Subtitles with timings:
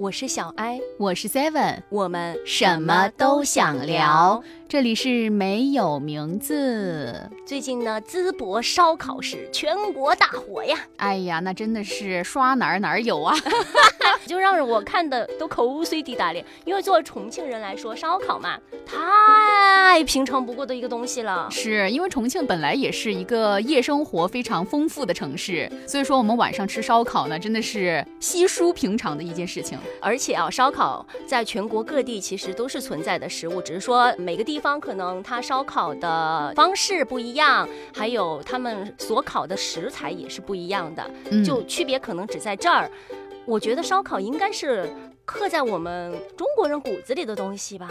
[0.00, 4.42] 我是小艾，我是 Seven，我们什么都想聊。
[4.66, 7.28] 这里是没有名字。
[7.44, 10.78] 最近呢，淄博烧烤是全国大火呀！
[10.96, 13.36] 哎呀，那真的是刷哪儿哪儿有啊，
[14.24, 16.42] 就让我看的都口水滴答咧。
[16.64, 21.46] 因为作为重庆人来说，烧烤嘛，太平常不过的一个东西了。
[21.50, 29.76] 是因为重庆本来也是一个夜生活非常丰富的城市，所以说我们晚上吃烧烤呢，真的是稀疏平常的一件事情。
[30.00, 41.10] 而且啊，烧烤在全国各地其实都是存在的食物，只是说每个地方可能它烧烤的方式不一样，还有他们所烤的食材也是不一样的，
[41.44, 42.90] 就区别可能只在这儿。
[43.46, 44.88] 我觉得烧烤应该是
[45.24, 47.88] 刻在我们中国人骨子里的东西吧。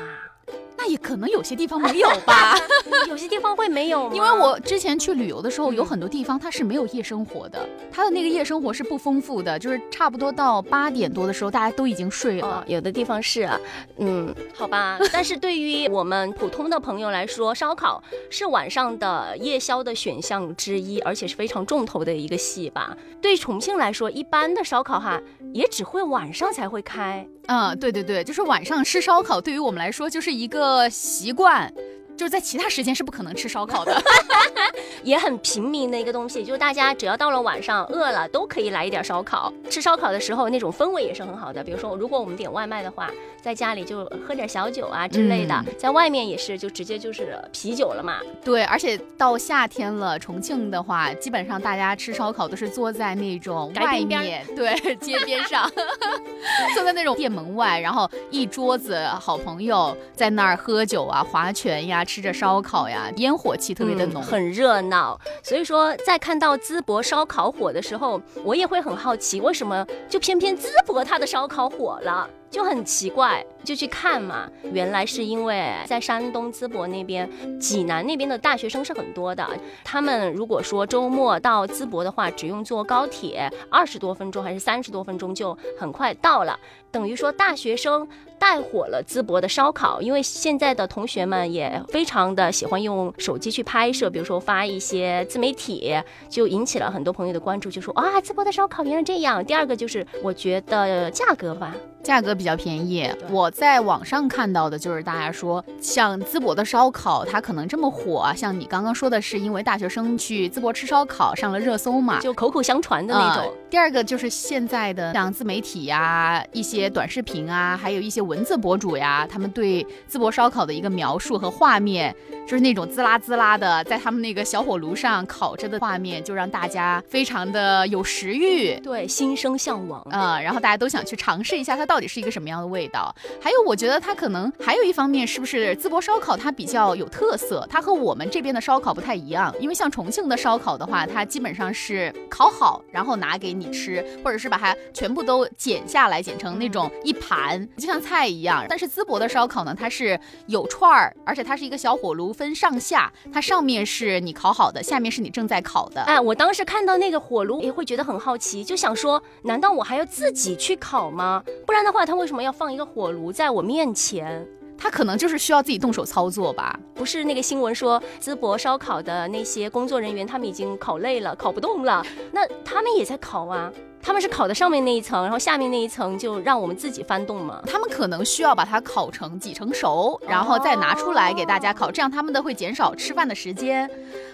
[0.77, 2.55] 那也可能有些地方没有吧，
[3.09, 4.09] 有些地方会没有。
[4.16, 12.63] 因为我之前去旅游的时候，有很多地方它是没有夜生活的，它的那个夜生活是不丰富的，就是差不多到八点多的时候，大家都已经睡了。
[12.66, 13.49] 有的地方是，
[13.98, 14.97] 嗯，好吧。
[15.11, 22.95] 但是对于我们普通的朋友来说，烧烤是晚上的夜宵的选项之一，而且是非常重头的一个戏吧。
[23.22, 25.22] 对重庆来说，一般的烧烤哈，
[25.53, 27.28] 也只会晚上才会开。
[27.52, 30.88] 嗯，对对对，就是晚上吃烧烤，对于我们来说就是一个。
[30.88, 31.73] 习惯。
[32.20, 33.98] 就是在其他时间是不可能吃烧烤的，
[35.03, 36.44] 也很平民的一个东西。
[36.44, 39.53] 就是大家只要到了晚上饿了，都可以来一点烧烤。
[39.70, 41.64] 吃烧烤的时候那种氛围也是很好的。
[41.64, 43.09] 比如说，如果我们点外卖的话，
[43.42, 48.17] 在家里就喝点小酒啊之类的，在外面也是就直接就是啤酒了嘛。
[48.44, 55.72] 对，而且到夏天了，重庆的话，基本上大家吃烧烤都是坐在那种外面，对，街边上，
[56.75, 62.03] 坐在那种店门外，然后一桌子好朋友在那儿喝酒啊、划拳呀。
[62.09, 65.15] 吃着烧烤呀，烟火气特别的浓，很热闹。
[65.43, 72.27] 所以说，在看到淄博烧烤火的时候，我也会很好奇，为什么就偏偏淄博它的烧烤火了？
[72.50, 74.50] 就很奇怪，就去看嘛。
[74.72, 79.47] 原来是因为在山东淄博那边、济南那边的大学生是很多的。
[79.84, 86.59] 他们如果说周末到淄博的话，只用坐高铁二十多分钟还是三十多分钟就很快到了。
[86.91, 88.07] 等于说大学生
[88.40, 95.94] 带火了淄博的烧烤，因为现在的同学们也非常的喜欢用手机去拍摄，比如说发一些自媒体，
[96.28, 99.46] 就引起了很多朋友的关注，就说啊，淄博的烧烤原来这样。
[99.46, 101.75] 第二个就是我觉得价格吧。
[102.02, 113.53] 价格比较便宜，我在网上看到的就是大家说，像淄博的烧烤，它可能这么火，像你刚刚说的是因为大学生去淄博吃烧烤上了热搜嘛，就口口相传的那种。
[113.69, 122.16] 第二个就是现在的像自媒体呀、一些短视频啊，还有一些文字博主呀，他们对淄博烧烤的一个描述和画面，
[122.47, 131.85] 就是那种滋啦滋啦的，在他们那个小火炉上烤着的画面，就让大家非常的有食欲，对，心生向往啊，然后大家都想去尝试一下它。
[131.85, 133.13] 到底是一个什么样的味道？
[133.41, 137.68] 还有，我觉得它可能还有一方面，是不是淄博烧烤它比较有特色？
[137.69, 139.53] 它和我们这边的烧烤不太一样。
[139.59, 148.66] 因为像重庆的烧烤的话，它基本上是烤好，然后拿给你吃，或者是把它全部都剪下来，剪成那种一盘，就像菜一样。
[148.70, 156.03] 但是淄博的烧烤呢，它是有串儿，而且它是一个小火炉，分上下，它上面是你烤好的，下面是你正在烤的。
[156.03, 161.44] 哎，我当时看到那个火炉，也会觉得很好奇，就想说，难道我还要自己去烤吗？
[161.66, 161.80] 不然。
[161.80, 164.46] 的话，他为什么要放一个火炉在我面前？
[164.79, 166.79] 他可能就是需要自己动手操作吧。
[166.95, 172.06] 不是那个新闻说淄博烧烤的那些工作人员，他们已经烤累了，烤不动了。
[172.31, 173.72] 那他们也在烤啊。
[174.01, 177.62] 他们是烤的上面那一层，然后下面那一层就让我们自己翻动嘛。
[177.67, 183.90] 他们可能需要把它烤成几成熟，然后再拿出来给大家烤，这样他们的会减少吃饭的时间。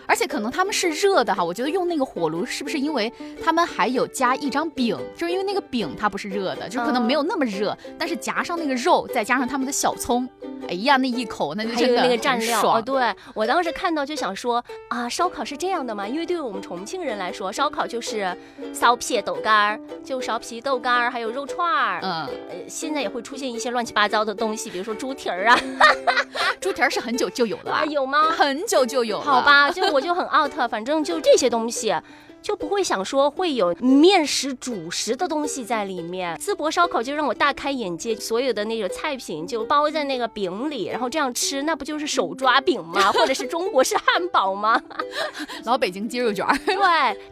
[0.07, 3.11] 而且可能他们是热的哈，我觉得用那个火炉是不是因为
[3.43, 10.27] 他们还有加一张饼，就是因为那个饼它不是热的，就可能没有那么热，但是夹上那个肉，再加上他们的小葱。
[10.67, 12.81] 哎呀，那一口那就真的那个蘸料哦。
[12.81, 16.07] 对我当时看到就想说啊，烧烤是这样的吗？
[16.07, 18.35] 因为对于我们重庆人来说，烧烤就是
[18.73, 21.99] 烧皮豆干儿，就烧皮豆干儿，还有肉串儿。
[22.01, 22.27] 嗯，
[22.67, 25.59] 现在也会出现一些乱七八糟的东西，比如说猪蹄儿啊。
[26.59, 27.85] 猪蹄儿是很久就有了啊？
[27.85, 28.31] 有吗？
[28.31, 29.23] 很久就有了。
[29.23, 31.95] 好吧，就我就很 out，反正就这些东西。
[32.45, 36.37] 就不会想说会有面食主食的东西在里面。
[36.37, 43.09] 淄博烧烤就让我大开眼界，所有的那个菜品就包在那个饼里，然后这样吃，那不就是手抓饼吗？
[43.17, 44.79] 或者是中国式汉堡吗？
[45.65, 46.45] 老北京鸡肉卷。
[46.67, 46.75] 对，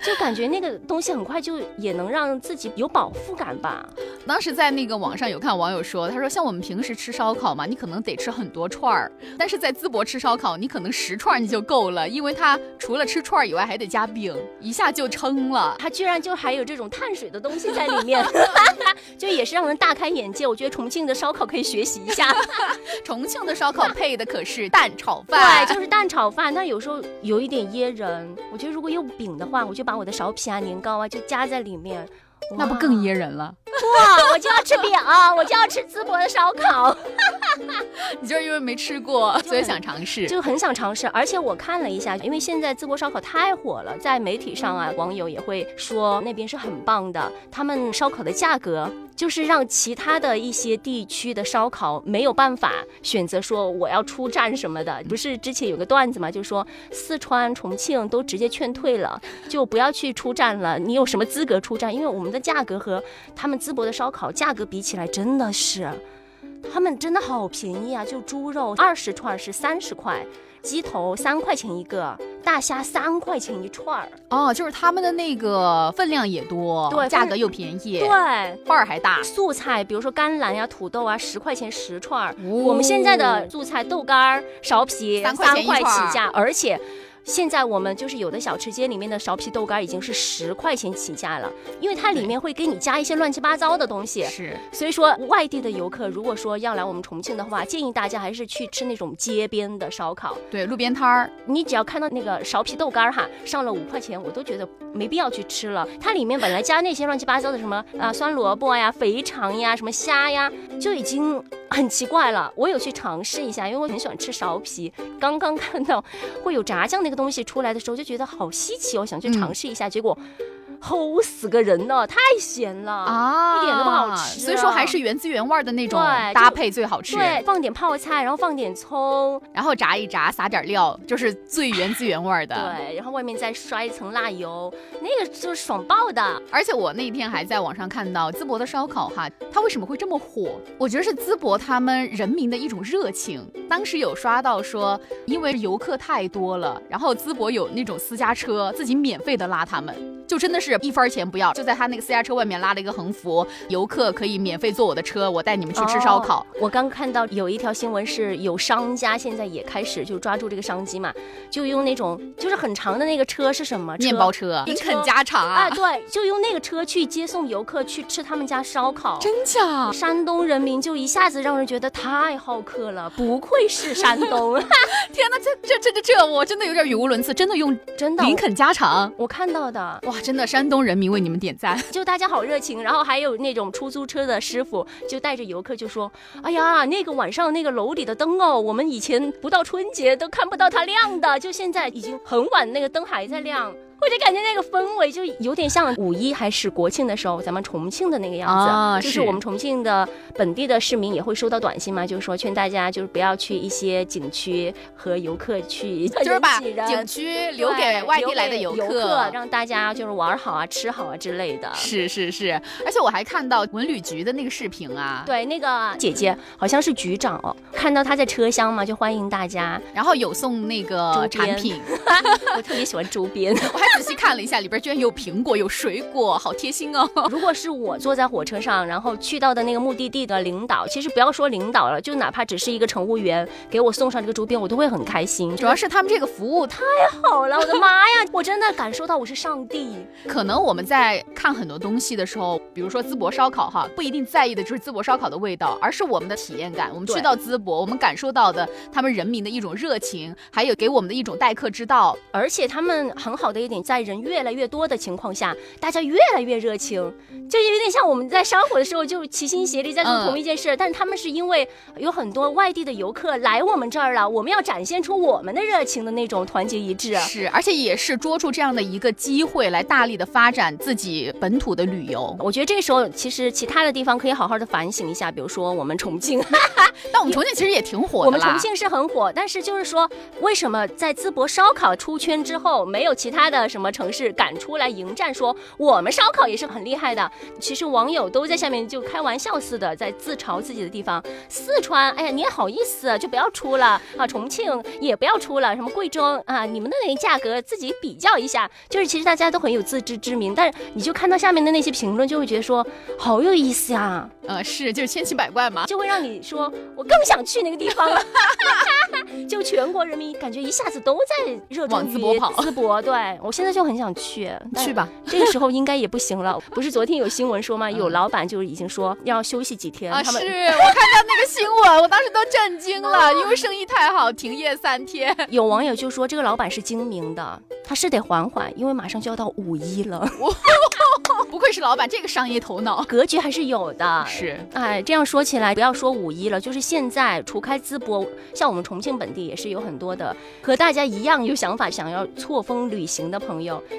[0.03, 3.87] 就感觉那个东西很快就也能让自己有饱腹感吧。
[4.25, 15.75] 当时在那个网上有看网友说，他说像我们平时吃烧烤嘛，你可能得吃很多串儿，但是在淄博吃烧烤，你可能十串你就够了，因为它除了吃串儿以外还得加饼，一下就撑了。
[15.79, 18.25] 它居然就还有这种碳水的东西在里面，
[19.17, 20.45] 就也是让人大开眼界。
[20.45, 22.35] 我觉得重庆的烧烤可以学习一下，
[23.03, 28.35] 重庆的烧烤配的可是蛋炒饭，对，就是蛋炒饭，但有时候有一点噎人。
[28.51, 32.07] 我觉得如果用饼的话，我就把我的苕皮啊、年糕啊就夹在里面。
[32.57, 33.53] 那不更噎人了？
[33.97, 34.31] 哇！
[34.31, 34.91] 我就要吃饼，
[35.35, 36.95] 我就要吃淄博的烧烤。
[38.21, 41.07] 你就是因为没吃过，所以想尝试，就很想尝试。
[41.07, 47.31] 而且我看了一下，因为现在淄博烧烤太火了，在媒体上啊，网友也会说那边是很棒的。
[47.51, 55.03] 他们烧烤的价格，就是让其他的一些地区的烧烤没有办法选择说我要出战什么的。
[55.09, 59.19] 不是之前有个段子嘛，就是说四川、重庆都直接劝退了，
[59.49, 60.77] 就不要去出战了。
[60.77, 61.93] 你有什么资格出战？
[61.93, 63.01] 因为我们的价格和
[63.35, 65.89] 他们淄博的烧烤价格比起来，真的是。
[66.71, 68.05] 他们真的好便宜啊！
[68.05, 70.25] 就猪肉二十串是三十块，
[70.61, 74.07] 鸡头三块钱一个，大虾三块钱一串儿。
[74.29, 78.07] 哦，就是他们的那个分量也多，对，价格又便宜，对，
[78.65, 79.21] 份儿还大。
[79.21, 82.33] 素菜，比如说甘蓝呀、土豆啊，十块钱十串儿。
[82.41, 86.79] 我们现在的素菜，豆干儿、苕皮三块起价，而且。
[87.23, 94.23] 现在我们就是有的小吃街里面的苕皮豆干已经是十块钱起价了，因为它里面会给你加一些乱七八糟的东西。
[94.25, 100.37] 是，所以说外地的游客如果说要来我们重庆的话，建议大家还是去吃那种街边的烧烤。
[100.51, 105.87] 对，路边摊儿，你只要看到那个苕皮豆干哈上了五块钱，我都觉得没必要去吃了。
[106.01, 111.41] 它里面本来加那些乱七八糟的什么啊酸萝卜呀、肥肠呀、什么虾呀，就已经
[111.73, 112.53] 很奇怪了。
[112.55, 114.93] 我有去尝试一下，因为我很喜欢吃苕皮。
[115.19, 116.03] 刚刚看到
[116.43, 117.13] 会有炸酱那个。
[117.13, 120.17] 东西出来的时候就觉得好稀奇哦，想去尝试一下，结果。
[120.83, 124.41] 齁死个人了，太咸了啊，一点都不好吃。
[124.41, 125.97] 所以说还是原汁原味的那种
[126.33, 127.15] 搭配最好吃。
[127.15, 132.55] 对，放点泡菜，然后放点葱，然后炸一炸，撒点料，就是最原汁原味的。
[132.55, 136.21] 对，然后外面再刷一层辣油，那个就是爽爆的。
[136.51, 140.59] 而且我那天还在网上看到淄博的烧烤哈，它为什么会这么火？
[140.77, 143.49] 我觉得是淄博他们人民的一种热情。
[143.69, 149.95] 当时有刷到说，因为游客太多了，然后淄博有那种私家车，自己免费的拉他们，
[150.27, 150.72] 就真的是。
[150.81, 156.45] 一分钱不要，就在他那个私家车外面拉了一个横幅，游客可以免费坐我的车，我带你们去吃烧烤。
[156.59, 161.13] 我刚看到有一条新闻，是有商家现在也开始就抓住这个商机嘛，
[161.49, 163.95] 就用那种就是很长的那个车是什么？
[163.97, 165.69] 面包车，林肯家常啊。
[165.69, 169.19] 对，就用那个车去接送游客去吃他们家烧烤。
[169.19, 169.91] 真假？
[169.91, 174.59] 山东人民就一下子让人觉得太好客了，不愧是山东。
[175.13, 180.62] 天哪，这这这这这，我真的有点语无伦次，真的用真的林肯家常，我看到的，哇，真的山。
[180.63, 186.09] 山东人民为你们点赞， 就大家好热情，然后还有那种出租车的师傅就带着游客就说
[186.41, 199.23] ：“哎呀，那个晚上那个楼里的灯哦，我们以前不到春节都看不到它亮的，就现在已经很晚，那个灯还在亮。”我就感觉那个氛围就有点像五一还是国庆的时候，咱们重庆的那个样子，啊就是。
[199.23, 211.71] 我们重庆的本地的市民也会收到短信嘛，就是说劝大家就是不要去一些景区和游客去， 就是把景区留给外地来的游客，让大家就是玩好啊、吃好啊之类的。
[211.73, 212.51] 是是是，
[212.85, 221.81] 而且我还看到文旅局的那个视频啊，对，那个姐姐好像是局长哦，看到她在车厢嘛，就欢迎大家，然后有送那个产品，
[222.57, 223.92] 我特别喜欢周边， 我还。
[223.97, 227.07] 仔细看了一下，里边居然有苹果，有水果，好贴心哦。
[227.29, 235.55] 如果是我坐在火车上，然后去到的那个目的地的领导，其实不要说领导了，就哪怕只是一个乘务员，给我送上这个周边，我都会很开心。
[235.55, 236.79] 主要是他们这个服务太
[237.21, 239.95] 好了，我的妈呀， 我真的感受到我是上帝。
[240.27, 246.89] 可能我们在看很多东西的时候，比如说淄博烧烤哈，不一定在意的就是淄博烧烤的味道，而是我们的体验感。
[246.91, 253.82] 我们去到淄博，我们感受到的他们人民的一种热情，还有给我们的一种待客之道，而且他们很好的一点。
[253.83, 257.01] 在人越来越多的情况下，大家越来越热情，
[257.49, 260.75] 就有点像我们在烧火的时候就齐心协力在做同一件事。
[260.77, 267.15] 但是他们是因为有很多外地的游客来我们这儿了，我们要展现出我们的热情的那种团结一致。
[267.17, 272.35] 是，而且也是捉住这样的一个机会来大力的发展自己本土的旅游。
[272.39, 276.41] 我觉得这个时候其实其他的地方可以好好的反省一下，比如说我们重庆，
[277.11, 278.25] 但我们重庆其实也挺火的。
[278.27, 280.09] 我们重庆是很火，但是就是说
[280.39, 283.67] 为什么在淄博烧烤出圈之后，没有其他的？
[283.73, 287.29] 什么城市敢出来迎战，说我们烧烤也是很厉害的。
[287.59, 291.21] 其实网友都在下面就开玩笑似的在自嘲自己的地方。
[291.49, 294.27] 四川，哎呀，你也好意思就不要出了啊！
[294.27, 298.69] 重庆也不要出了，什么贵州啊，你们的那价格自己比较一下。
[298.89, 302.85] 就是其实大家都很有自知之明，但是你就看到下面的那些评论，就会觉得说
[303.17, 304.29] 好有意思呀。
[304.47, 308.21] 呃，是，就是千奇百怪嘛，就会让你说我更想去那个地方了。
[309.47, 315.07] 就全国人民感觉一下子都在热衷淄博跑，淄博，对我现在就很想去，去吧。
[315.25, 317.89] 这个时候应该也不行了，不是昨天有新闻说吗？
[317.89, 320.11] 有老板就已经说要休息几天。
[320.11, 325.35] 啊，是我看到那个新闻，我当时都震惊了， 因为生意太好，停业三天。
[325.49, 330.27] 有网友就说这个老板是精明的，他是得缓缓，因为马上就要到五一了。
[331.49, 334.25] 不愧是老板，这个商业头脑格局还是有的。
[334.27, 343.52] 是，哎，这样说起来，不要说五一了，就是现在，除开淄博，像我们重庆本地也是有很多的和大家一样有想法，想要错峰旅行的朋友。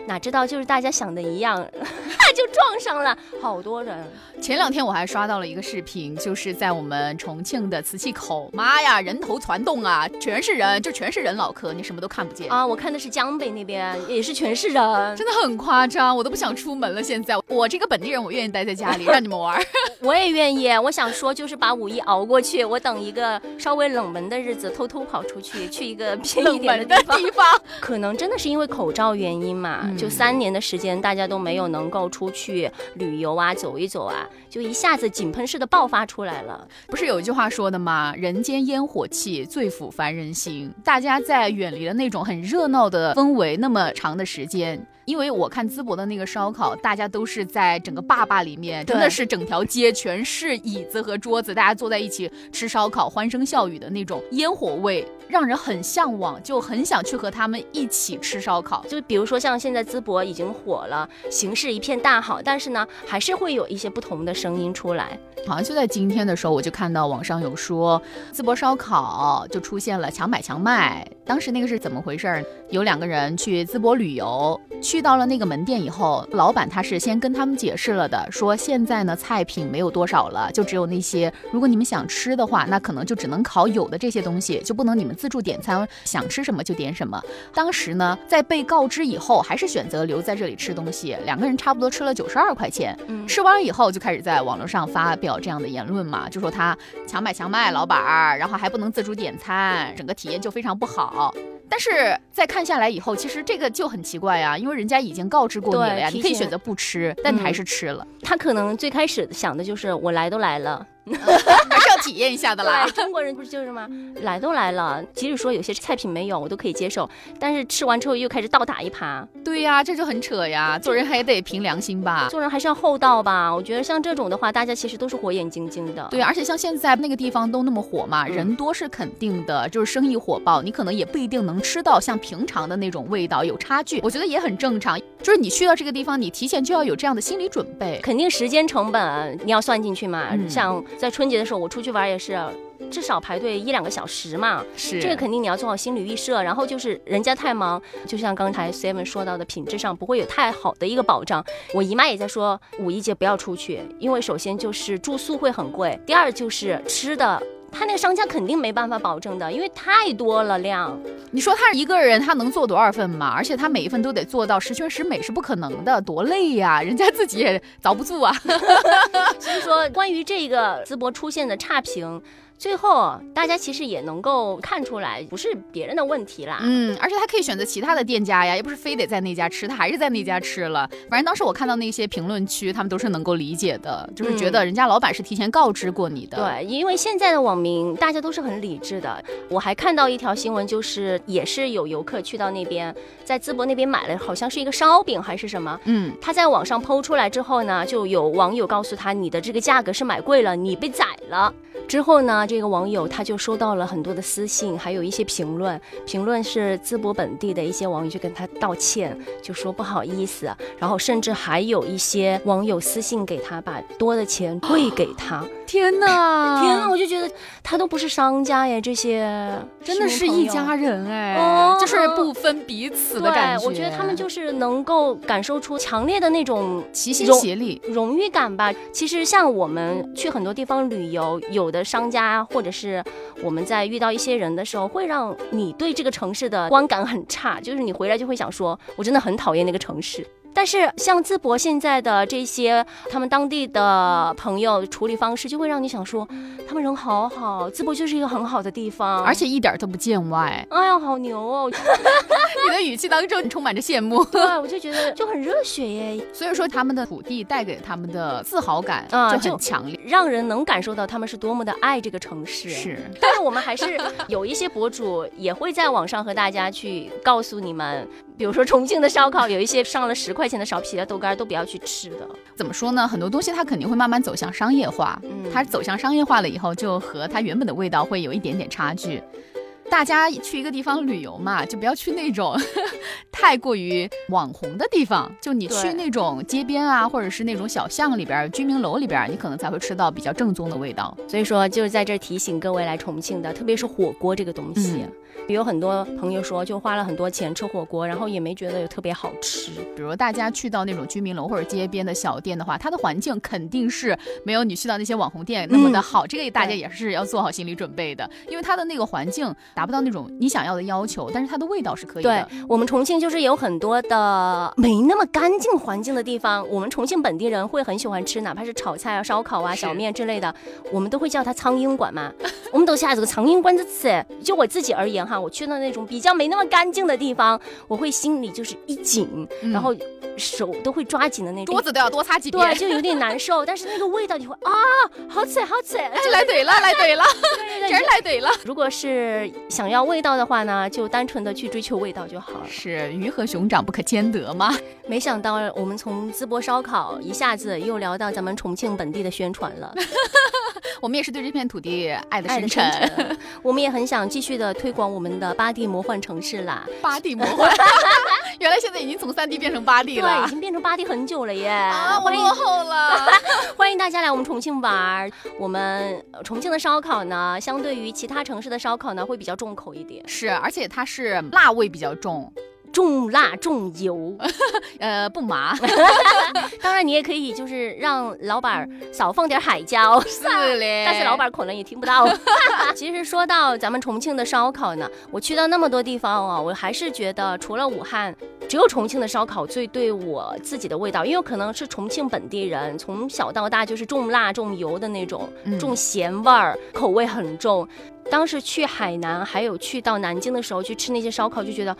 [0.06, 1.56] 哪知道就是大家想的一样，
[2.34, 3.96] 就撞上了好多人。
[4.40, 12.66] 前两天我还刷到了一个视频，就是在我们重庆的磁器口，妈呀，人头攒动啊，全是人，就全是人脑壳，你什么都看不见啊。
[12.66, 17.02] 我看的是江北那边，也是全是人，真的很夸张，我都不想出门了。
[17.02, 17.34] 现在。
[17.46, 19.61] 我这个本地人，我愿意待在家里，让你们玩。
[20.00, 20.68] 我也愿意。
[20.78, 22.64] 我想说，就是把五一熬过去。
[22.64, 27.44] 我等一个稍微冷门的日子，偷偷跑出去，去一个偏一点的地方。
[27.80, 36.66] 可能真的是因为口罩原因嘛，就三年的时间，大家都没有能够出去旅游啊，走一走啊，就一下子井喷式的爆发出来了。
[36.86, 38.14] 不是有一句话说的吗？
[38.16, 40.72] 人间烟火气，最抚凡人心。
[40.84, 44.80] 大家在远离了那种很热闹的氛围那么长的时间。
[45.06, 58.85] 因为我看淄博的那个烧烤，大家都是在整个坝坝里面，真的是整条街全是椅子和桌子，大家坐在一起吃烧烤，欢声笑语的那种烟火味，让人很向往，就很想去和他们一起吃烧烤。
[58.88, 65.19] 就比如说像现在淄博已经火了，形势一片大好，但是呢，还是会有一些不同的声音出来。
[65.45, 68.00] 好像就在今天的时候，我就看到网上有说
[68.33, 71.05] 淄博烧烤就出现了强买强卖。
[71.26, 72.45] 当时那个是怎么回事？
[72.71, 74.59] 有两个人去淄博旅游。
[74.81, 87.21] 去到了那个门店以后，老板他是先跟他们解释了的，说现在呢菜品没有多少了，就只有那些，如果你们想吃的话，那可能就只能烤有的这些东西，就不能你们自助点餐，想吃什么就点什么。
[87.52, 91.16] 当时呢，在被告知以后，还是选择留在这里吃东西。
[91.25, 96.76] 两个人差不多吃了九十二块钱，吃完以后就开始在网络上发表这样的言论嘛，就说他
[97.07, 101.35] 强买强卖，老板儿，然后还不能自主点餐，整个体验就非常不好。
[101.69, 108.07] 但是在看下来以后，其实这个就很奇怪呀，因为人家已经告知过你了呀，你可以选择不吃，但你还是吃了。
[108.23, 110.87] 他可能最开始想的就是我来都来了。
[111.14, 112.87] 还是要体验一下的啦。
[112.94, 113.88] 中国人不是就是吗？
[114.23, 117.08] 来都来了，即使说有些菜品没有，我都可以接受。
[117.38, 119.26] 但是吃完之后又开始倒打一耙。
[119.44, 120.78] 对呀，这就很扯呀。
[120.78, 123.54] 做人还得凭良心吧，做人还是要厚道吧。
[123.54, 126.08] 我觉得像这种的话，大家其实都是火眼金睛的。
[126.11, 134.00] 对，而且像现在那个地方都那么火嘛，人多是肯定的，就是生意火爆，你可能也不一定能吃到像平常的那种味道，有差距。
[134.02, 134.99] 我觉得也很正常。
[135.23, 140.30] 就是你去到这个地方，你提前就要有这样的心理准备，肯定时间成本你要算进去嘛。
[140.49, 140.82] 像。
[140.98, 142.38] 在春节的时候，我出去玩也是，
[142.90, 144.64] 至少排队一两个小时嘛。
[144.76, 146.42] 是，这个肯定你要做好心理预设。
[146.42, 151.44] 然后就是人家太忙，就像刚才 Seven 说到的，品质上不会有太好的一个保障。
[151.74, 157.42] 我姨妈也在说，五一节不要出去，因为首先就是住宿会很贵，第二就是吃的。
[157.75, 160.97] 他那个商家肯定没办法保证的，因为太多了量。
[161.33, 163.33] 你说他一个人他能做多少份嘛？
[163.35, 166.81] 而且他每一份都得做到十全十美，是不可能的，多累呀！
[166.87, 168.33] 人家自己也遭不住啊。
[169.40, 172.23] 所以说，关于这个淄博出现的差评。
[172.56, 176.61] 最后，大家其实也能够看出来，不是别人的问题啦。
[176.62, 180.88] 嗯，而且他可以选择其他的店家呀，也不是非得在那家吃，他还是在那家吃了。
[181.11, 186.38] 反正当时我看到那些评论区，他们都是能够理解的，就是觉得人家老板是提前告知过你的。
[186.38, 189.23] 对，因为现在的网民大家都是很理智的。
[189.50, 192.94] 我还看到一条新闻，就是也是有游客去到那边，
[193.25, 195.78] 在淄博那边买了，好像是一个烧饼还是什么。
[195.84, 201.52] 嗯，他在网上剖出来之后呢，就有网友告诉他，你的这个价格是买贵了，你被宰了。
[201.87, 205.81] 之后呢，这个网友他就收到了很多的私信，还有一些评论。
[206.07, 210.50] 评论是淄博本地的一些网友就跟他道歉，就说不好意思。
[210.79, 215.45] 然后甚至还有一些网友私信给他，把多的钱退给他。
[215.66, 217.30] 天哪，天哪，我就觉得
[217.62, 219.26] 他都不是商家耶，这些
[219.83, 223.61] 真的是一家人哎，哦就是不分彼此的感觉。
[223.61, 227.80] 对，我觉得他们就是能够感受出强烈的那种齐心协力。
[227.88, 228.73] 荣誉感吧。
[228.92, 233.02] 其实像我们去很多地方旅游，有的商家或者是
[233.42, 240.26] 我们在遇到一些人的时候，会让你对这个城市的观感很差，就是你回来就会想说，我真的很讨厌那个城市。
[240.54, 246.26] 但是像淄博现在的这些他们当地的朋友处理方式，就会让你想说，
[246.66, 251.70] 他们人好好，淄博就是一个很好的地方，而且一点都不见外，哎呀，好牛哦！
[252.66, 254.25] 你的语气当中充满着羡慕。
[254.26, 259.99] 对，我就觉得就很热血耶，所以说，他们的土地带给他们的自豪感啊就很强烈。
[260.04, 262.70] 让人能感受到他们是多么的爱这个城市。
[262.70, 268.08] 是，但是我们还是有一些博主也会在网上和大家去告诉你们，
[268.38, 272.28] 比如说重庆的烧烤，有一些上了十块钱的苕皮的豆干都不要去吃的。
[272.54, 273.06] 怎么说呢？
[273.06, 279.22] 很多东西它肯定会慢慢走向商业化，嗯它走向商业化了以后，就和它原本的味道会有一点点差距。
[279.90, 282.58] 大家去一个地方旅游嘛，就不要去那种
[283.30, 285.30] 太过于网红的地方。
[285.40, 291.16] 就你去那种街边啊，或者是那种小巷里边、居民楼里边，你可能才会吃到比较正宗的味道。
[291.28, 295.04] 所以说，就是在这儿提醒各位来重庆的，特别是火锅这个东西。
[295.52, 299.70] 有很多朋友说，就花了很多钱吃火锅，然后也没觉得有特别好吃。
[299.94, 312.66] 比如大家去到那种居民楼或者街边的小店的话，它的环境肯定是没有你去到那些网红店那么的好，这个大家也是要做好心理准备的，因为它的那个环境达不到那种你想要的要求，但是它的味道是可以的对的。
[312.66, 320.52] 我们重庆就是有很多的没那么干净环境的地方，我们重庆本地人会很喜欢吃，哪怕是炒菜啊、烧烤啊、小面之类的，
[320.90, 322.32] 我们都会叫它苍蝇馆嘛。
[322.72, 324.24] 我们都下这个苍蝇馆子吃。
[324.42, 329.95] 就我自己而言哈，我去到那种比较没那么干净的地方，我会心里就是一紧，嗯然后
[330.37, 331.83] 手都会抓紧的那种桌。
[331.83, 334.73] 子都要多擦几遍对，就有点难受，但是那个味道你会啊，
[335.29, 335.97] 好吃好吃。
[335.97, 337.25] 哎，来对了，来对了，
[337.81, 338.50] 对真儿来对了。
[338.64, 342.67] 如果是想要味道的话呢，就单纯的去追求味道就好了。
[342.69, 344.75] 是鱼和熊掌不可兼得嘛？
[345.07, 349.95] 没想到我们从淄博烧烤一下子又聊到咱们重庆本地的宣传了，
[351.04, 353.38] 我们也是对这片土地爱的深沉。
[353.61, 356.82] 我们也很想继续的推广我们的八 D 魔幻城市啦。
[357.02, 357.70] 八 D 魔幻，
[358.58, 360.49] 原来现在已经从三 D 变成八 D 了对，了已。
[360.49, 361.68] 经变成八 D 很久了耶！
[361.68, 363.26] 啊，我落后了。
[363.76, 365.30] 欢迎大家来我们重庆玩儿。
[365.58, 372.50] 我们呃重庆的烧烤呢，相对于其他城市的烧烤呢，会比较重口一点，是，而且它是辣味比较重，
[372.94, 374.34] 重辣重油。
[374.98, 375.76] 呃，不麻。
[376.80, 380.18] 当然，你也可以就是让老板少放点海椒。
[380.20, 381.02] 是嘞。
[381.06, 382.26] 但是老板可能也听不到。
[382.94, 388.34] 其实说到咱们重庆的烧烤呢，我去到那么多地方啊，我还是觉得除了武汉，
[388.68, 397.86] 只有重庆的烧烤最对我自己的味道，因为可能是重庆本地人，从小到大就是重辣重油的那种，嗯重咸味儿，口味很重。
[398.30, 401.94] 当时去海南，还有去到南京的时候去吃那些烧烤，就觉得。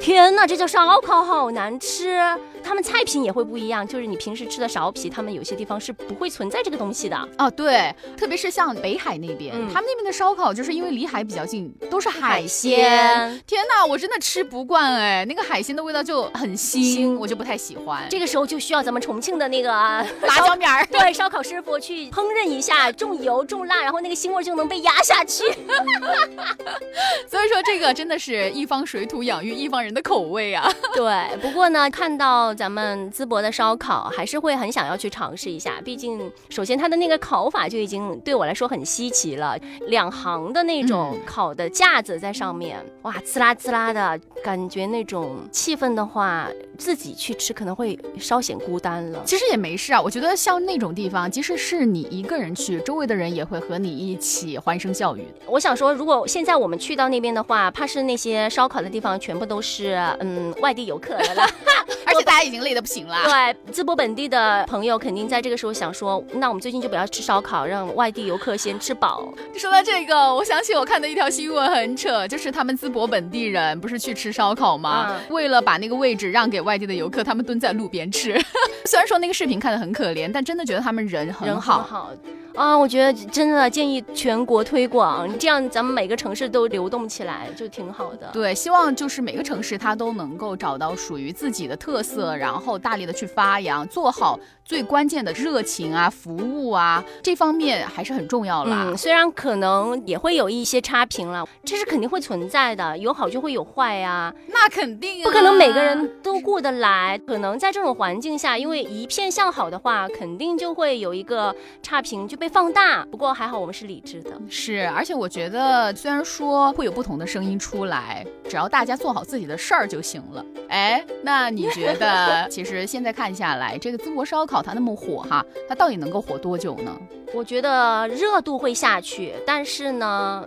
[0.00, 2.18] 天呐，这叫烧烤，好难吃！
[2.62, 7.28] 他们菜品也会不一样，就是你平时吃的苕皮，他们有些地方是不会存在这个东西的。
[7.36, 13.42] 哦，对，特别是像北海那边，嗯他们那边的烧烤就是因为离海比较近，都是海海鲜。
[13.46, 18.06] 天哪，我真的吃不惯哎，那个海鲜的味道就很腥，腥我就不太喜欢。
[18.08, 19.68] 这个时候就需要咱们重庆的那个
[20.26, 25.44] 辣椒面儿， 对烧烤师傅去烹饪一下，重油重辣，然后那个腥味就能被压下去。
[27.28, 30.66] 所以说这个真的是一方水土养育一方人的口味啊。
[30.96, 35.80] 对，不过呢，看到咱们淄博的烧烤，还是会很想要去尝试一下。
[35.84, 39.56] 毕竟，首先它的那个烤法就已经对我来说很稀奇了，
[39.88, 49.22] 两行的那种烤的架子在上面，哇，滋啦滋啦的感觉，那种气氛的话，自己去吃可能会稍显孤单了。
[49.24, 55.26] 其实也没事啊，我觉得像那种地方，即使是你一个人去，周围的人也会和你一起欢声笑语。
[55.46, 61.46] 我想说，如果现在我们去到那边的话，怕是那些烧烤的地方全部都是嗯外地游客的了。
[62.06, 63.16] 而且大家已经累得不行了。
[63.24, 69.32] 对，淄博本地的朋友肯定在这个时候想说，那我们最近就不要吃烧烤，让外地游客先吃饱。
[69.56, 75.08] 说到这个，我想起我看的一条新闻很扯，就是他们淄博本地人不是去吃烧烤吗？
[75.10, 78.36] 嗯为了把那个位置让给外地的游客，他们蹲在路边吃。
[78.86, 81.78] 虽然说那个视频看得很可怜，但真的觉得他们人很人好。
[81.78, 82.12] 很好
[82.54, 88.30] 啊，我觉得真的建议全国推广，这样咱们每个城市都流动起来，就挺好的。
[88.32, 98.84] 对，希望就是每个城市它都能够找到属于自己的特色，然后大力的去发扬，做好最关键的热情啊、服务啊这方面还是很重要啦。
[98.86, 107.18] 嗯，虽然可能也会有一些差评了，这是肯定会存在的，有好就会有坏呀、那肯定、啊，不可能每个人都过得来。
[107.26, 113.06] 可能在这种环境下，因为一片向好的话，肯定就会有一个差评，就被被放大。
[113.10, 120.44] 不过还好我们是理智的，是，而且我觉得虽然说会有不同的声音出来，只要大家做好自己的事儿就行了。
[120.68, 126.94] 哎，那你觉得， 其实现在看下来，这个淄博烧烤它那么火哈，它到底能够火多久呢？
[127.32, 130.46] 我觉得热度会下去，但是呢。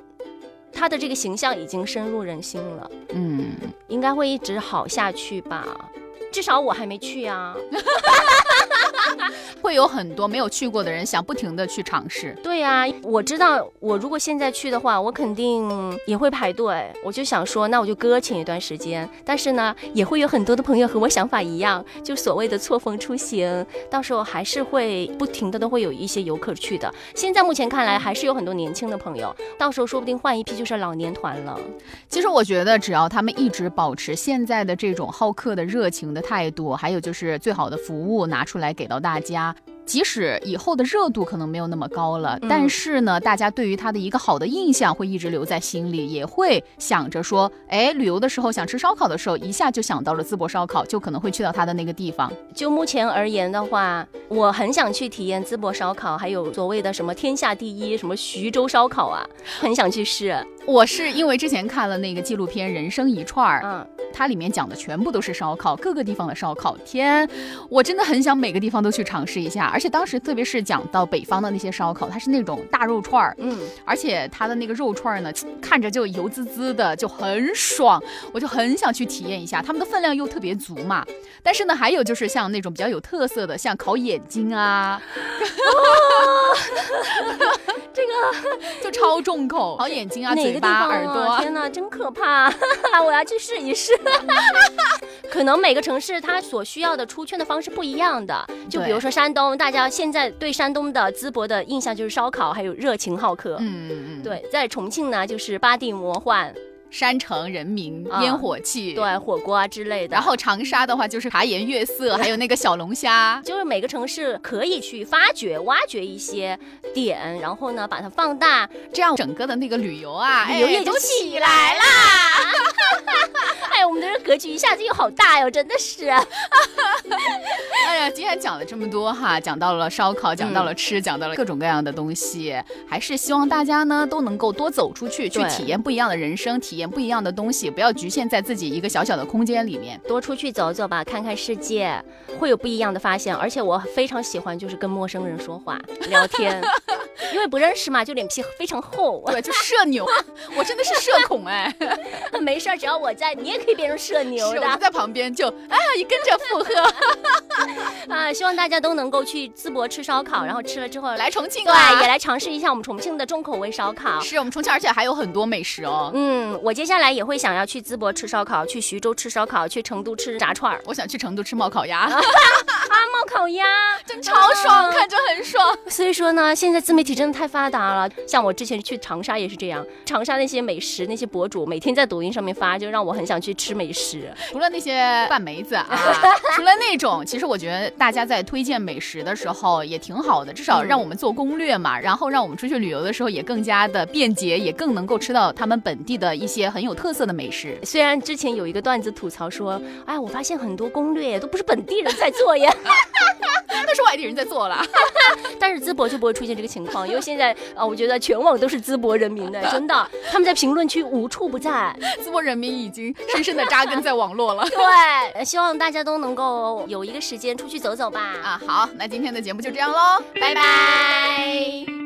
[0.79, 3.49] 他的这个形象已经深入人心了，嗯，
[3.88, 5.65] 应该会一直好下去吧，
[6.31, 7.55] 至少我还没去啊。
[9.61, 12.35] 会有很多没有去过的人想不停的去尝试。
[12.43, 16.91] 对呀，我知道，我如果现在去的话，我肯定也会排队。
[17.03, 19.07] 我就想说，那我就搁浅一段时间。
[19.25, 26.93] 但是呢，也会有很多的朋友和我想法一样，就所谓的错峰出行，到时候还是会不停的都会有一些游客去的。
[27.15, 31.59] 现在目前看来，还是有很多年轻的朋友，到时候说不定换一批就是老年团了。
[32.09, 39.55] 其实我觉得，只要他们一直保持现在的这种好客的热情的态度，还有就是最好的服务拿出来给到大家。
[39.86, 52.29] 即使以后的热度可能没有那么高了，但是呢，大家对于他的一个好的印象会一直留在心里，也会想着说，哎，旅游的时候想吃烧烤的时候，一下就想到了淄博烧烤，就可能会去到他的那个地方。
[52.53, 59.25] 就目前而言的话，我很想去体验淄博烧烤，还有所谓的什么天下第一什么徐州烧烤啊，
[59.57, 60.45] 很想去试。
[60.65, 66.75] 我是因为之前看了那个纪录片《人生一串儿》，嗯，它里面讲的全部都是烧烤，各个地方的烧烤。
[66.85, 67.27] 天，
[67.69, 69.65] 我真的很想每个地方都去尝试一下。
[69.67, 78.01] 而且当时特别是讲到北方的那些烧烤，它是那种大肉串儿，嗯，而且它的那个肉串儿呢，看着就油滋滋的，就很爽，
[78.33, 79.61] 我就很想去体验一下。
[79.61, 81.05] 他们的分量又特别足嘛。
[81.43, 85.01] 但是呢，还有就是像那种比较有特色的，像烤眼睛啊，
[87.93, 88.13] 这个
[88.83, 92.53] 就超重口， 烤眼睛啊，嘴巴、耳朵，天哪，真可怕！
[93.03, 93.96] 我要去试一试。
[95.29, 103.57] 可能每个城市它所需要的出圈的方式不一样的，就比如说山东，大家现在对山东的淄博的印象就是烧烤，还有热情好客。
[103.60, 104.23] 嗯嗯嗯。
[104.23, 106.53] 对，在重庆呢，就是八地魔幻。
[106.89, 110.13] 山城人民烟火气，对火锅啊之类的。
[110.13, 113.41] 然后长沙的话就是茶颜悦色，还有那个小龙虾。
[113.43, 116.57] 就是每个城市可以去发掘、挖掘一些
[116.93, 121.83] 点，然后呢把它放大，这样整个的那个旅游啊，旅游业就起来啦。
[122.38, 122.43] 哎，
[123.88, 126.10] 我们的人格局一下子又好大哟，真的是。
[127.88, 142.04] 哎呀，今天讲了这么多哈，讲到了烧烤，讲到了吃，讲到了各种各样的东西，还是希望大家呢都能够多走出去，去体验不一样的人生，体验不一样的东西，不要局限在自己一个小小的空间里面，多出去走走吧，看看世界，
[142.38, 143.34] 会有不一样的发现。
[143.34, 146.62] 而且我非常喜欢就是跟陌生人说话聊天，
[147.33, 150.05] 因为不认识嘛，就脸皮非常厚，对，就社牛，
[150.55, 151.73] 我真的是社恐哎，
[152.41, 156.73] 没事儿，只要我在，你也可以变成社牛的，我就在旁边就啊，你跟着附和。
[158.13, 164.19] 啊，希望大家都能够去淄博吃烧烤，然后吃了之后来重庆，对，也来尝试一下我们重庆的重口味烧烤。
[164.21, 166.11] 是我们重庆，而且还有很多美食哦。
[166.13, 170.81] 嗯，我接下来也会想要去淄博吃烧烤，去徐州吃烧烤，去成都吃炸串儿。
[170.85, 171.99] 我想去成都吃冒烤鸭。
[171.99, 173.65] 啊，冒烤鸭
[174.05, 175.77] 真超爽，看着很爽。
[175.89, 178.10] 所以说呢，现在自媒体真的太发达了。
[178.27, 184.32] 像我之前去长沙也是这样，长沙那些美食那些博主每天在抖音上面发，就让我很想去吃美食。
[184.51, 185.88] 除了那些拌梅子啊，
[186.56, 187.88] 除了那种，其实我觉得。
[187.97, 197.80] 大家在推荐美食的时候也挺好的，至少让我们做攻略嘛，然后让我们出去旅游的时候也更加的便捷，也更能够吃到他们本地的一些很有特色的美食。
[197.84, 202.71] 虽然之前有一个段子吐槽说，哎，我发现很多攻略都不是本地人在做呀。
[203.88, 204.84] 都是外地人在做了，
[205.60, 214.63] 但是淄博就不会出现这个情况，因为现在啊，我觉得全网都是淄博人民的， 真的，他们在评论区无处不在， 淄博人民已经深深的扎根在网络了。
[214.69, 218.19] 对，希望大家都能够有一个时间出去走走吧。
[218.43, 221.96] 啊，好，那今天的节目就这样喽，拜拜。